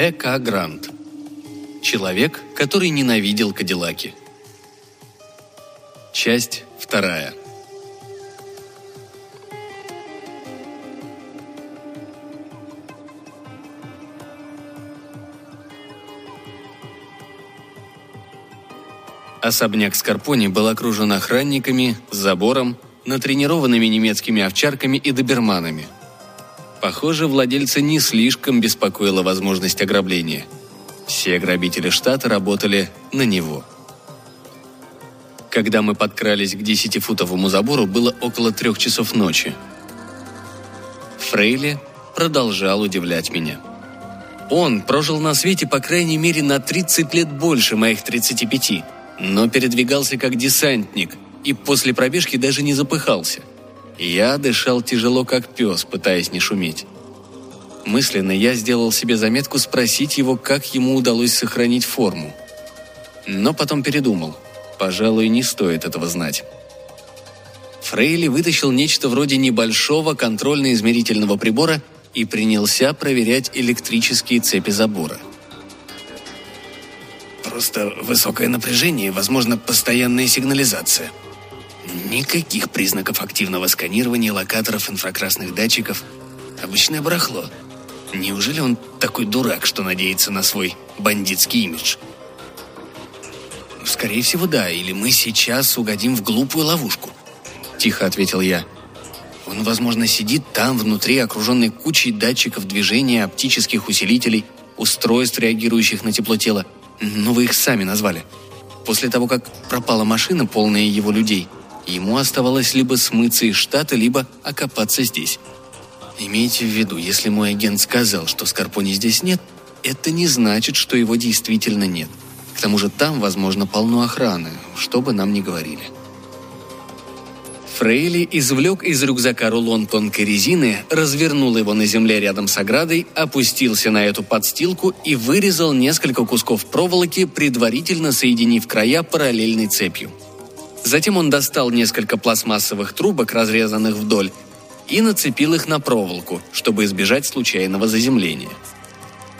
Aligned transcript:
Э.К. 0.00 0.38
Грант. 0.38 0.90
Человек, 1.82 2.40
который 2.54 2.88
ненавидел 2.88 3.52
Кадиллаки. 3.52 4.14
Часть 6.12 6.62
вторая. 6.78 7.34
Особняк 19.42 19.96
Скорпони 19.96 20.46
был 20.46 20.68
окружен 20.68 21.10
охранниками, 21.10 21.96
забором, 22.12 22.76
натренированными 23.04 23.86
немецкими 23.86 24.42
овчарками 24.42 24.96
и 24.96 25.10
доберманами. 25.10 25.88
Похоже, 26.80 27.26
владельца 27.26 27.80
не 27.80 27.98
слишком 28.00 28.60
беспокоила 28.60 29.22
возможность 29.22 29.82
ограбления. 29.82 30.44
Все 31.06 31.38
грабители 31.38 31.90
штата 31.90 32.28
работали 32.28 32.90
на 33.12 33.22
него. 33.22 33.64
Когда 35.50 35.82
мы 35.82 35.94
подкрались 35.94 36.54
к 36.54 36.62
десятифутовому 36.62 37.48
забору, 37.48 37.86
было 37.86 38.14
около 38.20 38.52
трех 38.52 38.78
часов 38.78 39.14
ночи. 39.14 39.54
Фрейли 41.18 41.78
продолжал 42.14 42.80
удивлять 42.80 43.30
меня. 43.30 43.60
Он 44.50 44.82
прожил 44.82 45.20
на 45.20 45.34
свете 45.34 45.66
по 45.66 45.80
крайней 45.80 46.16
мере 46.16 46.42
на 46.42 46.58
30 46.58 47.12
лет 47.14 47.30
больше 47.30 47.76
моих 47.76 48.02
35 48.02 48.84
но 49.18 49.48
передвигался 49.48 50.16
как 50.16 50.36
десантник 50.36 51.16
и 51.44 51.52
после 51.52 51.94
пробежки 51.94 52.36
даже 52.36 52.62
не 52.62 52.74
запыхался. 52.74 53.40
Я 53.98 54.38
дышал 54.38 54.80
тяжело, 54.82 55.24
как 55.24 55.54
пес, 55.54 55.84
пытаясь 55.84 56.32
не 56.32 56.40
шуметь. 56.40 56.86
Мысленно 57.84 58.32
я 58.32 58.54
сделал 58.54 58.92
себе 58.92 59.16
заметку 59.16 59.58
спросить 59.58 60.18
его, 60.18 60.36
как 60.36 60.74
ему 60.74 60.94
удалось 60.94 61.34
сохранить 61.34 61.84
форму. 61.84 62.34
Но 63.26 63.52
потом 63.54 63.82
передумал. 63.82 64.36
Пожалуй, 64.78 65.28
не 65.28 65.42
стоит 65.42 65.84
этого 65.84 66.06
знать. 66.06 66.44
Фрейли 67.82 68.28
вытащил 68.28 68.70
нечто 68.70 69.08
вроде 69.08 69.36
небольшого 69.36 70.14
контрольно-измерительного 70.14 71.36
прибора 71.36 71.82
и 72.14 72.24
принялся 72.24 72.92
проверять 72.92 73.50
электрические 73.54 74.40
цепи 74.40 74.70
забора– 74.70 75.18
Просто 77.58 77.92
высокое 78.02 78.46
напряжение 78.48 79.10
возможно, 79.10 79.56
постоянная 79.56 80.28
сигнализация. 80.28 81.10
Никаких 82.10 82.70
признаков 82.70 83.22
активного 83.22 83.66
сканирования 83.66 84.32
локаторов 84.32 84.90
инфракрасных 84.90 85.54
датчиков. 85.54 86.02
Обычное 86.62 87.02
барахло. 87.02 87.46
Неужели 88.12 88.60
он 88.60 88.76
такой 89.00 89.26
дурак, 89.26 89.66
что 89.66 89.82
надеется 89.82 90.30
на 90.30 90.42
свой 90.42 90.74
бандитский 90.98 91.64
имидж? 91.64 91.96
Скорее 93.84 94.22
всего, 94.22 94.46
да, 94.46 94.70
или 94.70 94.92
мы 94.92 95.10
сейчас 95.10 95.78
угодим 95.78 96.14
в 96.14 96.22
глупую 96.22 96.66
ловушку. 96.66 97.10
Тихо 97.78 98.06
ответил 98.06 98.40
я. 98.40 98.64
Он, 99.46 99.62
возможно, 99.62 100.06
сидит 100.06 100.42
там, 100.52 100.78
внутри, 100.78 101.18
окруженный 101.18 101.70
кучей 101.70 102.12
датчиков 102.12 102.66
движения, 102.66 103.24
оптических 103.24 103.88
усилителей, 103.88 104.44
устройств, 104.76 105.38
реагирующих 105.38 106.04
на 106.04 106.12
тепло 106.12 106.36
тела– 106.36 106.66
но 107.00 107.32
вы 107.32 107.44
их 107.44 107.54
сами 107.54 107.84
назвали. 107.84 108.24
После 108.86 109.08
того, 109.08 109.26
как 109.26 109.44
пропала 109.68 110.04
машина, 110.04 110.46
полная 110.46 110.82
его 110.82 111.10
людей, 111.10 111.48
ему 111.92 112.16
оставалось 112.18 112.74
либо 112.74 112.96
смыться 112.96 113.46
из 113.46 113.56
штата, 113.56 113.96
либо 113.96 114.26
окопаться 114.42 115.02
здесь. 115.02 115.38
Имейте 116.18 116.64
в 116.64 116.68
виду, 116.68 116.96
если 116.96 117.28
мой 117.28 117.50
агент 117.50 117.80
сказал, 117.80 118.26
что 118.26 118.44
Скорпони 118.44 118.92
здесь 118.92 119.22
нет, 119.22 119.40
это 119.82 120.10
не 120.10 120.26
значит, 120.26 120.76
что 120.76 120.96
его 120.96 121.16
действительно 121.16 121.84
нет. 121.84 122.08
К 122.54 122.60
тому 122.60 122.76
же 122.78 122.90
там, 122.90 123.20
возможно, 123.20 123.66
полно 123.66 124.02
охраны, 124.02 124.50
что 124.76 125.00
бы 125.00 125.12
нам 125.12 125.32
ни 125.32 125.40
говорили. 125.40 125.82
Фрейли 127.78 128.28
извлек 128.32 128.82
из 128.82 129.00
рюкзака 129.04 129.50
рулон 129.50 129.86
тонкой 129.86 130.24
резины, 130.24 130.78
развернул 130.90 131.56
его 131.56 131.74
на 131.74 131.86
земле 131.86 132.18
рядом 132.18 132.48
с 132.48 132.58
оградой, 132.58 133.06
опустился 133.14 133.92
на 133.92 134.04
эту 134.04 134.24
подстилку 134.24 134.94
и 135.04 135.14
вырезал 135.14 135.72
несколько 135.72 136.24
кусков 136.24 136.66
проволоки, 136.66 137.24
предварительно 137.24 138.10
соединив 138.10 138.66
края 138.66 139.04
параллельной 139.04 139.68
цепью. 139.68 140.10
Затем 140.88 141.18
он 141.18 141.28
достал 141.28 141.70
несколько 141.70 142.16
пластмассовых 142.16 142.94
трубок, 142.94 143.32
разрезанных 143.32 143.94
вдоль, 143.94 144.30
и 144.88 145.02
нацепил 145.02 145.52
их 145.52 145.68
на 145.68 145.80
проволоку, 145.80 146.40
чтобы 146.50 146.84
избежать 146.84 147.26
случайного 147.26 147.86
заземления. 147.86 148.48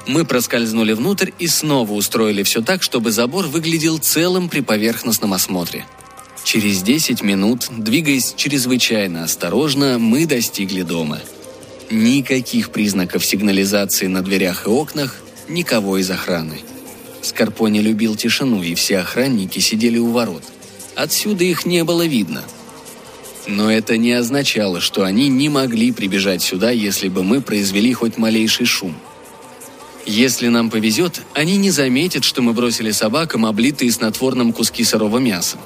Мы 0.06 0.26
проскользнули 0.26 0.92
внутрь 0.92 1.30
и 1.38 1.46
снова 1.46 1.92
устроили 1.92 2.42
все 2.42 2.60
так, 2.60 2.82
чтобы 2.82 3.12
забор 3.12 3.46
выглядел 3.46 3.96
целым 3.96 4.50
при 4.50 4.60
поверхностном 4.60 5.32
осмотре– 5.32 5.86
Через 6.44 6.82
10 6.82 7.22
минут, 7.22 7.66
двигаясь 7.76 8.32
чрезвычайно 8.34 9.24
осторожно, 9.24 9.98
мы 9.98 10.24
достигли 10.24 10.80
дома. 10.80 11.20
Никаких 11.90 12.70
признаков 12.70 13.22
сигнализации 13.22 14.06
на 14.06 14.22
дверях 14.22 14.64
и 14.66 14.70
окнах, 14.70 15.16
никого 15.48 15.98
из 15.98 16.10
охраны. 16.10 16.58
Скорпони 17.20 17.80
любил 17.80 18.16
тишину, 18.16 18.62
и 18.62 18.74
все 18.74 19.00
охранники 19.00 19.58
сидели 19.58 19.98
у 19.98 20.10
ворот. 20.10 20.42
Отсюда 20.98 21.44
их 21.44 21.64
не 21.64 21.84
было 21.84 22.04
видно. 22.04 22.42
Но 23.46 23.70
это 23.70 23.96
не 23.96 24.10
означало, 24.14 24.80
что 24.80 25.04
они 25.04 25.28
не 25.28 25.48
могли 25.48 25.92
прибежать 25.92 26.42
сюда, 26.42 26.72
если 26.72 27.08
бы 27.08 27.22
мы 27.22 27.40
произвели 27.40 27.92
хоть 27.92 28.16
малейший 28.16 28.66
шум. 28.66 28.96
Если 30.06 30.48
нам 30.48 30.70
повезет, 30.70 31.22
они 31.34 31.56
не 31.56 31.70
заметят, 31.70 32.24
что 32.24 32.42
мы 32.42 32.52
бросили 32.52 32.90
собакам 32.90 33.46
облитые 33.46 33.92
снотворным 33.92 34.52
куски 34.52 34.82
сырого 34.82 35.18
мяса. 35.18 35.58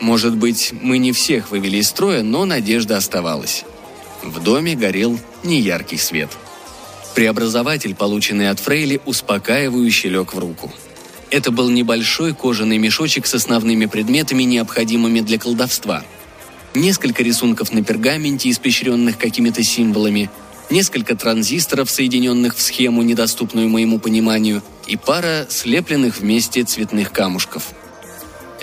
Может 0.00 0.36
быть, 0.36 0.74
мы 0.82 0.98
не 0.98 1.12
всех 1.12 1.50
вывели 1.50 1.78
из 1.78 1.88
строя, 1.88 2.22
но 2.22 2.44
надежда 2.44 2.98
оставалась. 2.98 3.64
В 4.22 4.38
доме 4.42 4.74
горел 4.74 5.18
неяркий 5.42 5.96
свет. 5.96 6.28
Преобразователь, 7.14 7.94
полученный 7.94 8.50
от 8.50 8.60
Фрейли, 8.60 9.00
успокаивающе 9.06 10.10
лег 10.10 10.34
в 10.34 10.38
руку. 10.38 10.70
Это 11.32 11.50
был 11.50 11.70
небольшой 11.70 12.34
кожаный 12.34 12.76
мешочек 12.76 13.26
с 13.26 13.32
основными 13.32 13.86
предметами, 13.86 14.42
необходимыми 14.42 15.20
для 15.20 15.38
колдовства. 15.38 16.04
Несколько 16.74 17.22
рисунков 17.22 17.72
на 17.72 17.82
пергаменте, 17.82 18.50
испещренных 18.50 19.16
какими-то 19.16 19.62
символами, 19.62 20.30
несколько 20.68 21.16
транзисторов, 21.16 21.90
соединенных 21.90 22.54
в 22.54 22.60
схему, 22.60 23.00
недоступную 23.00 23.70
моему 23.70 23.98
пониманию, 23.98 24.62
и 24.86 24.98
пара 24.98 25.46
слепленных 25.48 26.18
вместе 26.18 26.64
цветных 26.64 27.12
камушков– 27.12 27.64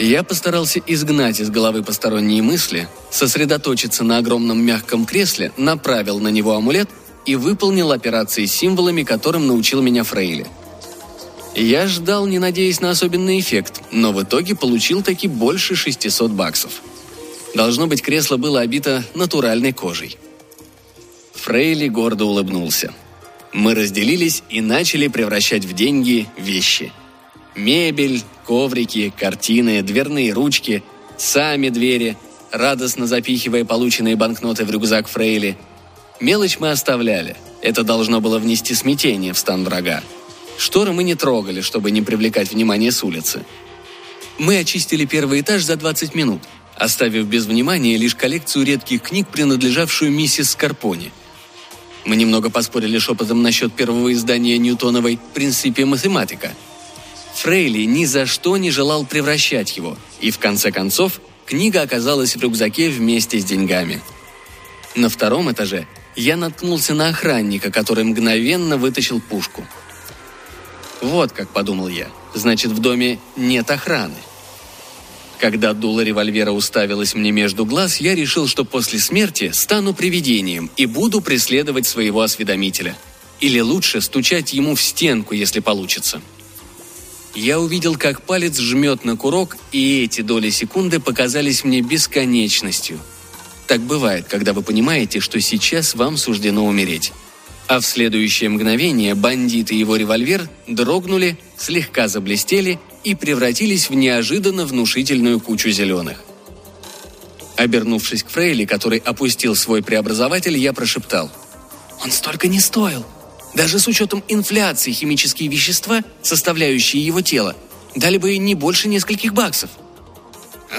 я 0.02 0.24
постарался 0.24 0.80
изгнать 0.88 1.42
из 1.42 1.50
головы 1.50 1.84
посторонние 1.84 2.42
мысли, 2.42 2.88
сосредоточиться 3.12 4.06
на 4.06 4.20
огромном 4.20 4.62
мягком 4.62 5.06
кресле, 5.06 5.52
направил 5.58 6.22
на 6.22 6.30
него 6.30 6.54
амулет 6.54 6.88
и 7.26 7.36
выполнил 7.36 7.92
операции 7.92 8.46
с 8.46 8.54
символами, 8.54 9.04
которым 9.04 9.48
научил 9.48 9.82
меня 9.82 10.06
Фрейли. 10.06 10.48
Я 11.56 11.88
ждал, 11.88 12.26
не 12.28 12.40
надеясь 12.40 12.80
на 12.80 12.92
особенный 12.92 13.40
эффект, 13.40 13.82
но 13.92 14.12
в 14.12 14.24
итоге 14.24 14.56
получил 14.56 15.02
таки 15.02 15.28
больше 15.28 15.76
600 15.76 16.32
баксов. 16.32 16.82
Должно 17.56 17.88
быть, 17.88 18.02
кресло 18.02 18.38
было 18.38 18.62
обито 18.62 19.04
натуральной 19.16 19.74
кожей. 19.74 20.18
Фрейли 21.34 21.88
гордо 21.88 22.26
улыбнулся. 22.26 22.94
Мы 23.54 23.74
разделились 23.74 24.44
и 24.50 24.62
начали 24.62 25.08
превращать 25.08 25.66
в 25.66 25.74
деньги 25.74 26.28
вещи. 26.38 26.92
Мебель, 27.56 28.22
коврики, 28.46 29.12
картины, 29.18 29.82
дверные 29.82 30.32
ручки, 30.34 30.84
сами 31.18 31.70
двери, 31.70 32.16
радостно 32.52 33.08
запихивая 33.08 33.66
полученные 33.66 34.16
банкноты 34.16 34.66
в 34.66 34.72
рюкзак 34.72 35.08
Фрейли. 35.08 35.58
Мелочь 36.20 36.60
мы 36.60 36.70
оставляли. 36.72 37.36
Это 37.62 37.84
должно 37.84 38.22
было 38.22 38.38
внести 38.38 38.76
смятение 38.76 39.34
в 39.34 39.38
стан 39.38 39.64
врага. 39.64 40.04
Шторы 40.60 40.92
мы 40.92 41.04
не 41.04 41.16
трогали, 41.16 41.62
чтобы 41.62 41.90
не 41.90 42.02
привлекать 42.02 42.52
внимание 42.52 42.92
с 42.92 43.02
улицы. 43.02 43.46
Мы 44.38 44.58
очистили 44.58 45.06
первый 45.06 45.40
этаж 45.40 45.64
за 45.64 45.78
20 45.78 46.14
минут, 46.16 46.42
оставив 46.76 47.28
без 47.28 47.46
внимания 47.46 47.96
лишь 47.96 48.14
коллекцию 48.14 48.66
редких 48.66 49.02
книг, 49.02 49.28
принадлежавшую 49.30 50.12
миссис 50.12 50.52
Скарпони. 50.52 51.14
Мы 52.04 52.18
немного 52.18 52.50
поспорили 52.50 53.00
шепотом 53.00 53.42
насчет 53.42 53.74
первого 53.74 54.12
издания 54.12 54.58
Ньютоновой 54.58 55.18
«Принципе 55.34 55.86
математика», 55.86 56.52
Фрейли 57.36 57.86
ни 57.86 58.04
за 58.04 58.26
что 58.26 58.58
не 58.58 58.70
желал 58.70 59.06
превращать 59.06 59.78
его, 59.78 59.98
и 60.20 60.30
в 60.30 60.40
конце 60.40 60.74
концов 60.74 61.22
книга 61.46 61.82
оказалась 61.82 62.36
в 62.36 62.42
рюкзаке 62.42 62.90
вместе 62.90 63.40
с 63.40 63.46
деньгами. 63.46 64.02
На 64.94 65.08
втором 65.08 65.50
этаже 65.50 65.88
я 66.18 66.36
наткнулся 66.36 66.94
на 66.94 67.08
охранника, 67.08 67.72
который 67.72 68.04
мгновенно 68.04 68.76
вытащил 68.76 69.22
пушку. 69.22 69.66
Вот 71.02 71.32
как 71.32 71.50
подумал 71.50 71.88
я, 71.88 72.10
значит 72.34 72.72
в 72.72 72.80
доме 72.80 73.20
нет 73.36 73.70
охраны. 73.72 74.16
Когда 75.40 75.74
дуло 75.74 76.02
револьвера 76.02 76.52
уставилось 76.52 77.16
мне 77.16 77.32
между 77.32 77.66
глаз, 77.66 78.02
я 78.02 78.14
решил, 78.14 78.46
что 78.48 78.66
после 78.66 79.00
смерти 79.00 79.52
стану 79.54 79.94
привидением 79.94 80.70
и 80.76 80.86
буду 80.86 81.22
преследовать 81.22 81.88
своего 81.88 82.22
осведомителя. 82.22 82.98
Или 83.40 83.62
лучше 83.62 84.02
стучать 84.02 84.52
ему 84.52 84.76
в 84.76 84.82
стенку, 84.82 85.34
если 85.34 85.62
получится. 85.62 86.22
Я 87.36 87.62
увидел, 87.62 87.96
как 87.96 88.24
палец 88.24 88.58
жмет 88.60 89.06
на 89.06 89.16
курок, 89.16 89.56
и 89.72 90.04
эти 90.04 90.20
доли 90.20 90.50
секунды 90.50 91.00
показались 91.00 91.64
мне 91.64 91.82
бесконечностью. 91.82 93.00
Так 93.66 93.80
бывает, 93.80 94.28
когда 94.28 94.52
вы 94.52 94.62
понимаете, 94.62 95.22
что 95.22 95.40
сейчас 95.40 95.96
вам 95.96 96.18
суждено 96.18 96.66
умереть. 96.66 97.14
А 97.70 97.80
в 97.80 97.86
следующее 97.86 98.50
мгновение 98.50 99.14
бандит 99.14 99.72
и 99.72 99.78
его 99.78 99.96
револьвер 99.96 100.50
дрогнули, 100.66 101.38
слегка 101.56 102.08
заблестели 102.08 102.80
и 103.04 103.14
превратились 103.14 103.92
в 103.92 103.94
неожиданно 103.94 104.66
внушительную 104.66 105.40
кучу 105.40 105.70
зеленых. 105.70 106.24
Обернувшись 107.58 108.24
к 108.24 108.30
Фрейли, 108.32 108.66
который 108.66 108.98
опустил 108.98 109.56
свой 109.56 109.84
преобразователь, 109.84 110.58
я 110.58 110.74
прошептал. 110.74 111.30
«Он 112.04 112.10
столько 112.10 112.48
не 112.48 112.60
стоил!» 112.60 113.06
Даже 113.54 113.78
с 113.78 113.88
учетом 113.88 114.24
инфляции 114.28 114.92
химические 114.92 115.48
вещества, 115.48 116.02
составляющие 116.24 117.06
его 117.06 117.22
тело, 117.22 117.56
дали 117.96 118.18
бы 118.18 118.36
не 118.38 118.56
больше 118.56 118.88
нескольких 118.88 119.36
баксов. 119.36 119.70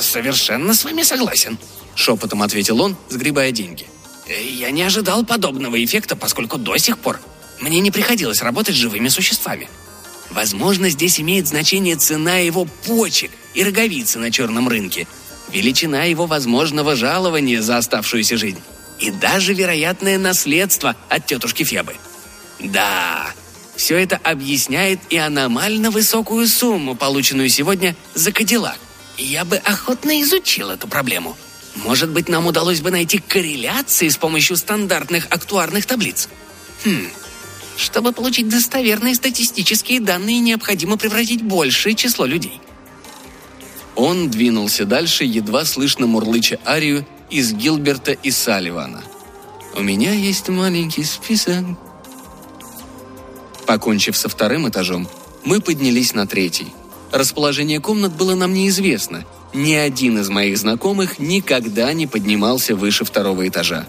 «Совершенно 0.01 0.75
с 0.75 0.85
вами 0.85 1.03
согласен»,— 1.05 1.57
шепотом 1.95 2.43
ответил 2.43 2.83
он, 2.83 2.97
сгребая 3.09 3.53
деньги. 3.53 3.87
«Я 4.31 4.71
не 4.71 4.83
ожидал 4.83 5.25
подобного 5.25 5.83
эффекта, 5.83 6.17
поскольку 6.17 6.59
до 6.59 6.77
сих 6.77 6.99
пор 6.99 7.21
мне 7.61 7.81
не 7.81 7.91
приходилось 7.91 8.43
работать 8.43 8.75
с 8.75 8.79
живыми 8.79 9.09
существами. 9.09 9.69
Возможно, 10.31 10.89
здесь 10.89 11.21
имеет 11.21 11.49
значение 11.49 11.97
цена 11.97 12.37
его 12.37 12.65
почек 12.87 13.33
и 13.55 13.65
роговицы 13.65 14.19
на 14.19 14.31
черном 14.31 14.69
рынке, 14.69 15.09
величина 15.53 16.05
его 16.05 16.27
возможного 16.27 16.95
жалования 16.95 17.61
за 17.61 17.79
оставшуюся 17.79 18.37
жизнь 18.37 18.61
и 19.01 19.11
даже 19.11 19.55
вероятное 19.55 20.19
наследство 20.19 20.95
от 21.09 21.27
тетушки 21.27 21.65
Фебы— 21.65 21.97
да, 22.63 23.33
все 23.77 23.97
это 23.97 24.17
объясняет 24.23 25.01
и 25.09 25.17
аномально 25.17 25.91
высокую 25.91 26.47
сумму, 26.47 26.95
полученную 26.95 27.49
сегодня 27.49 27.97
за 28.15 28.33
Кадиллак. 28.33 28.79
Я 29.17 29.45
бы 29.45 29.57
охотно 29.57 30.21
изучил 30.23 30.71
эту 30.71 30.87
проблему. 30.87 31.37
Может 31.77 32.11
быть, 32.11 32.29
нам 32.29 32.47
удалось 32.47 32.81
бы 32.81 32.91
найти 32.91 33.19
корреляции 33.19 34.09
с 34.09 34.17
помощью 34.17 34.57
стандартных 34.57 35.27
актуарных 35.31 35.87
таблиц. 35.87 36.29
Хм, 36.85 37.09
чтобы 37.77 38.13
получить 38.13 38.49
достоверные 38.49 39.15
статистические 39.15 40.01
данные, 40.01 40.41
необходимо 40.41 40.97
превратить 40.97 41.43
большее 41.43 41.95
число 41.95 42.27
людей. 42.27 42.61
Он 43.97 44.31
двинулся 44.31 44.85
дальше, 44.85 45.25
едва 45.25 45.65
слышно 45.65 46.07
мурлыча 46.07 46.59
арию 46.67 47.07
из 47.31 47.53
Гилберта 47.53 48.13
и 48.13 48.31
Салливана. 48.31 49.03
«У 49.75 49.83
меня 49.83 50.13
есть 50.13 50.49
маленький 50.49 51.05
список 51.05 51.65
Покончив 53.71 54.17
со 54.17 54.29
вторым 54.29 54.69
этажом, 54.69 55.09
мы 55.45 55.61
поднялись 55.61 56.13
на 56.13 56.27
третий. 56.27 56.67
Расположение 57.13 57.79
комнат 57.79 58.13
было 58.13 58.35
нам 58.35 58.53
неизвестно. 58.53 59.25
Ни 59.53 59.75
один 59.75 60.19
из 60.19 60.29
моих 60.29 60.59
знакомых 60.59 61.19
никогда 61.19 61.93
не 61.93 62.07
поднимался 62.07 62.77
выше 62.77 63.05
второго 63.05 63.49
этажа. 63.49 63.87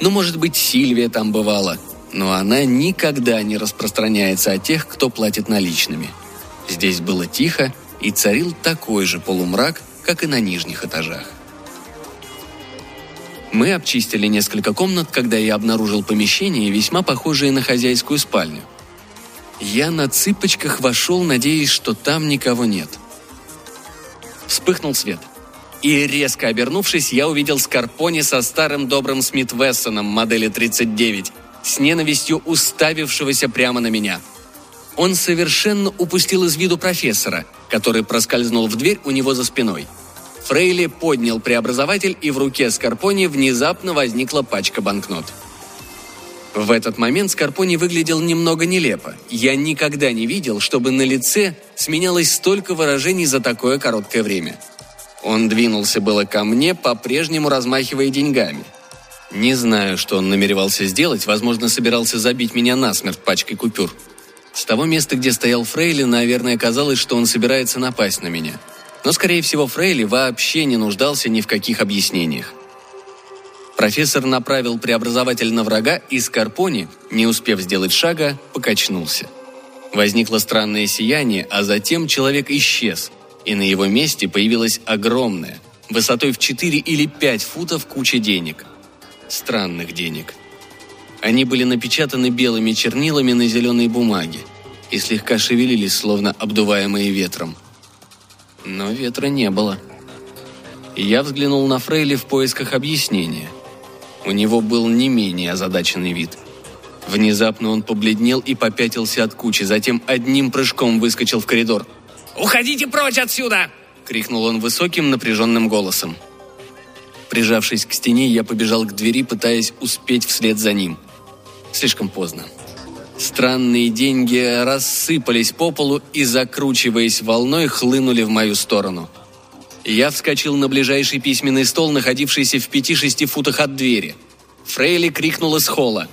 Ну, 0.00 0.10
может 0.10 0.38
быть, 0.38 0.56
Сильвия 0.56 1.08
там 1.08 1.32
бывала, 1.32 1.78
но 2.12 2.32
она 2.32 2.64
никогда 2.64 3.42
не 3.42 3.58
распространяется 3.58 4.52
о 4.52 4.58
тех, 4.58 4.88
кто 4.88 5.10
платит 5.10 5.48
наличными. 5.48 6.08
Здесь 6.68 7.00
было 7.00 7.26
тихо, 7.26 7.72
и 8.02 8.10
царил 8.10 8.54
такой 8.62 9.06
же 9.06 9.20
полумрак, 9.20 9.80
как 10.02 10.24
и 10.24 10.26
на 10.26 10.40
нижних 10.40 10.84
этажах. 10.84 11.30
Мы 13.52 13.72
обчистили 13.72 14.26
несколько 14.26 14.72
комнат, 14.72 15.08
когда 15.10 15.36
я 15.36 15.54
обнаружил 15.54 16.02
помещение, 16.02 16.70
весьма 16.70 17.02
похожее 17.02 17.52
на 17.52 17.62
хозяйскую 17.62 18.18
спальню. 18.18 18.62
Я 19.60 19.90
на 19.90 20.08
цыпочках 20.08 20.80
вошел, 20.80 21.22
надеясь, 21.22 21.68
что 21.68 21.94
там 21.94 22.28
никого 22.28 22.64
нет. 22.64 22.88
Вспыхнул 24.52 24.94
свет. 24.94 25.18
И, 25.80 26.06
резко 26.06 26.46
обернувшись, 26.48 27.10
я 27.10 27.26
увидел 27.26 27.58
Скарпони 27.58 28.20
со 28.20 28.42
старым 28.42 28.86
добрым 28.86 29.22
Смит 29.22 29.50
Вессоном 29.54 30.04
модели 30.04 30.48
39, 30.48 31.32
с 31.62 31.78
ненавистью 31.78 32.42
уставившегося 32.44 33.48
прямо 33.48 33.80
на 33.80 33.86
меня. 33.86 34.20
Он 34.96 35.14
совершенно 35.14 35.88
упустил 35.96 36.44
из 36.44 36.56
виду 36.56 36.76
профессора, 36.76 37.46
который 37.70 38.04
проскользнул 38.04 38.68
в 38.68 38.76
дверь 38.76 39.00
у 39.04 39.10
него 39.10 39.32
за 39.32 39.46
спиной. 39.46 39.86
Фрейли 40.44 40.84
поднял 40.84 41.40
преобразователь, 41.40 42.14
и 42.20 42.30
в 42.30 42.36
руке 42.36 42.70
Скарпони 42.70 43.28
внезапно 43.28 43.94
возникла 43.94 44.42
пачка 44.42 44.82
банкнот. 44.82 45.24
В 46.54 46.70
этот 46.70 46.98
момент 46.98 47.30
Скарпони 47.30 47.76
выглядел 47.76 48.20
немного 48.20 48.66
нелепо. 48.66 49.14
Я 49.30 49.56
никогда 49.56 50.12
не 50.12 50.26
видел, 50.26 50.60
чтобы 50.60 50.90
на 50.90 51.02
лице 51.02 51.56
сменялось 51.76 52.30
столько 52.30 52.74
выражений 52.74 53.24
за 53.24 53.40
такое 53.40 53.78
короткое 53.78 54.22
время. 54.22 54.56
Он 55.22 55.48
двинулся 55.48 56.00
было 56.00 56.24
ко 56.24 56.44
мне, 56.44 56.74
по-прежнему 56.74 57.48
размахивая 57.48 58.10
деньгами. 58.10 58.64
Не 59.30 59.54
знаю, 59.54 59.96
что 59.96 60.18
он 60.18 60.28
намеревался 60.28 60.84
сделать, 60.84 61.26
возможно, 61.26 61.70
собирался 61.70 62.18
забить 62.18 62.54
меня 62.54 62.76
насмерть 62.76 63.18
пачкой 63.18 63.56
купюр. 63.56 63.94
С 64.52 64.66
того 64.66 64.84
места, 64.84 65.16
где 65.16 65.32
стоял 65.32 65.64
Фрейли, 65.64 66.02
наверное, 66.02 66.58
казалось, 66.58 66.98
что 66.98 67.16
он 67.16 67.24
собирается 67.24 67.78
напасть 67.78 68.22
на 68.22 68.28
меня. 68.28 68.60
Но, 69.04 69.12
скорее 69.12 69.40
всего, 69.40 69.66
Фрейли 69.66 70.04
вообще 70.04 70.66
не 70.66 70.76
нуждался 70.76 71.30
ни 71.30 71.40
в 71.40 71.46
каких 71.46 71.80
объяснениях. 71.80 72.52
Профессор 73.76 74.24
направил 74.24 74.78
преобразователь 74.78 75.52
на 75.52 75.64
врага, 75.64 75.96
и 75.96 76.20
Скарпони, 76.20 76.88
не 77.10 77.26
успев 77.26 77.60
сделать 77.60 77.92
шага, 77.92 78.38
покачнулся. 78.52 79.28
Возникло 79.92 80.38
странное 80.38 80.86
сияние, 80.86 81.46
а 81.50 81.62
затем 81.64 82.06
человек 82.06 82.50
исчез, 82.50 83.10
и 83.44 83.54
на 83.54 83.62
его 83.62 83.86
месте 83.86 84.28
появилась 84.28 84.80
огромная, 84.86 85.58
высотой 85.90 86.32
в 86.32 86.38
4 86.38 86.78
или 86.78 87.06
5 87.06 87.42
футов 87.42 87.86
куча 87.86 88.18
денег. 88.18 88.64
Странных 89.28 89.92
денег. 89.92 90.34
Они 91.20 91.44
были 91.44 91.64
напечатаны 91.64 92.30
белыми 92.30 92.72
чернилами 92.72 93.32
на 93.32 93.46
зеленой 93.46 93.88
бумаге 93.88 94.40
и 94.90 94.98
слегка 94.98 95.38
шевелились, 95.38 95.94
словно 95.94 96.34
обдуваемые 96.38 97.10
ветром. 97.10 97.56
Но 98.64 98.92
ветра 98.92 99.26
не 99.26 99.50
было. 99.50 99.78
Я 100.94 101.22
взглянул 101.22 101.66
на 101.66 101.78
Фрейли 101.78 102.16
в 102.16 102.26
поисках 102.26 102.74
объяснения– 102.74 103.48
у 104.24 104.30
него 104.30 104.60
был 104.60 104.88
не 104.88 105.08
менее 105.08 105.52
озадаченный 105.52 106.12
вид. 106.12 106.38
Внезапно 107.08 107.70
он 107.70 107.82
побледнел 107.82 108.40
и 108.40 108.54
попятился 108.54 109.24
от 109.24 109.34
кучи, 109.34 109.64
затем 109.64 110.02
одним 110.06 110.50
прыжком 110.50 111.00
выскочил 111.00 111.40
в 111.40 111.46
коридор. 111.46 111.86
«Уходите 112.36 112.86
прочь 112.86 113.18
отсюда!»— 113.18 113.70
крикнул 114.06 114.44
он 114.44 114.60
высоким 114.60 115.10
напряженным 115.10 115.68
голосом. 115.68 116.16
Прижавшись 117.28 117.86
к 117.86 117.92
стене, 117.92 118.28
я 118.28 118.44
побежал 118.44 118.84
к 118.84 118.94
двери, 118.94 119.22
пытаясь 119.22 119.72
успеть 119.80 120.24
вслед 120.24 120.58
за 120.58 120.72
ним. 120.72 120.98
Слишком 121.72 122.08
поздно. 122.08 122.44
Странные 123.18 123.88
деньги 123.88 124.62
рассыпались 124.64 125.52
по 125.52 125.70
полу 125.70 126.02
и, 126.12 126.24
закручиваясь 126.24 127.22
волной, 127.22 127.66
хлынули 127.68 128.22
в 128.22 128.28
мою 128.28 128.54
сторону— 128.54 129.08
я 129.84 130.10
вскочил 130.10 130.56
на 130.56 130.68
ближайший 130.68 131.18
письменный 131.18 131.64
стол, 131.64 131.90
находившийся 131.90 132.58
в 132.58 132.68
пяти-шести 132.68 133.26
футах 133.26 133.60
от 133.60 133.76
двери. 133.76 134.14
Фрейли 134.66 135.08
крикнула 135.08 135.58
с 135.58 135.68
холла. 135.68 136.08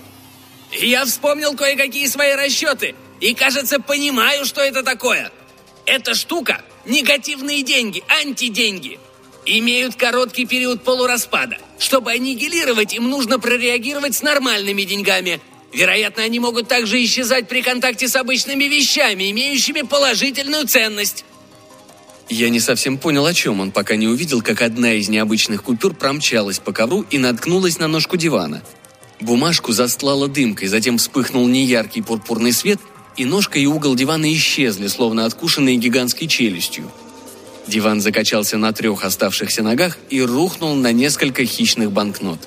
«Я 0.72 1.06
вспомнил 1.06 1.56
кое-какие 1.56 2.08
свои 2.08 2.34
расчеты 2.34 2.96
и, 3.20 3.34
кажется, 3.34 3.80
понимаю, 3.80 4.46
что 4.46 4.62
это 4.62 4.84
такое. 4.84 5.32
Эта 5.86 6.14
штука– 6.14 6.62
негативные 6.86 7.64
деньги, 7.64 8.04
антиденьги. 8.08 9.00
Имеют 9.46 9.96
короткий 9.96 10.46
период 10.46 10.84
полураспада. 10.84 11.58
Чтобы 11.80 12.12
аннигилировать, 12.12 12.94
им 12.94 13.10
нужно 13.10 13.40
прореагировать 13.40 14.16
с 14.16 14.22
нормальными 14.22 14.84
деньгами. 14.84 15.42
Вероятно, 15.74 16.24
они 16.24 16.40
могут 16.40 16.68
также 16.68 17.04
исчезать 17.04 17.48
при 17.48 17.62
контакте 17.62 18.08
с 18.08 18.16
обычными 18.16 18.66
вещами, 18.66 19.32
имеющими 19.32 19.82
положительную 19.82 20.68
ценность. 20.68 21.26
Я 22.30 22.50
не 22.50 22.60
совсем 22.60 23.00
понял, 23.00 23.26
о 23.26 23.34
чем 23.34 23.60
он, 23.60 23.72
пока 23.72 23.96
не 23.96 24.08
увидел, 24.08 24.44
как 24.44 24.62
одна 24.62 24.94
из 24.94 25.10
необычных 25.10 25.64
купюр 25.64 25.96
промчалась 25.96 26.60
по 26.60 26.72
ковру 26.72 27.04
и 27.10 27.18
наткнулась 27.18 27.80
на 27.80 27.88
ножку 27.88 28.18
дивана. 28.18 28.62
Бумажку 29.20 29.72
застлала 29.72 30.28
дымкой, 30.28 30.68
затем 30.68 31.00
вспыхнул 31.00 31.48
неяркий 31.48 32.04
пурпурный 32.04 32.54
свет, 32.54 32.80
и 33.18 33.26
ножка 33.26 33.58
и 33.58 33.66
угол 33.66 33.96
дивана 33.96 34.32
исчезли, 34.32 34.88
словно 34.88 35.26
откушенные 35.26 35.78
гигантской 35.78 36.28
челюстью. 36.28 36.90
Диван 37.68 38.00
закачался 38.00 38.58
на 38.58 38.74
трех 38.74 39.04
оставшихся 39.04 39.64
ногах 39.64 39.98
и 40.10 40.22
рухнул 40.22 40.76
на 40.76 40.92
несколько 40.92 41.46
хищных 41.46 41.92
банкнот. 41.92 42.40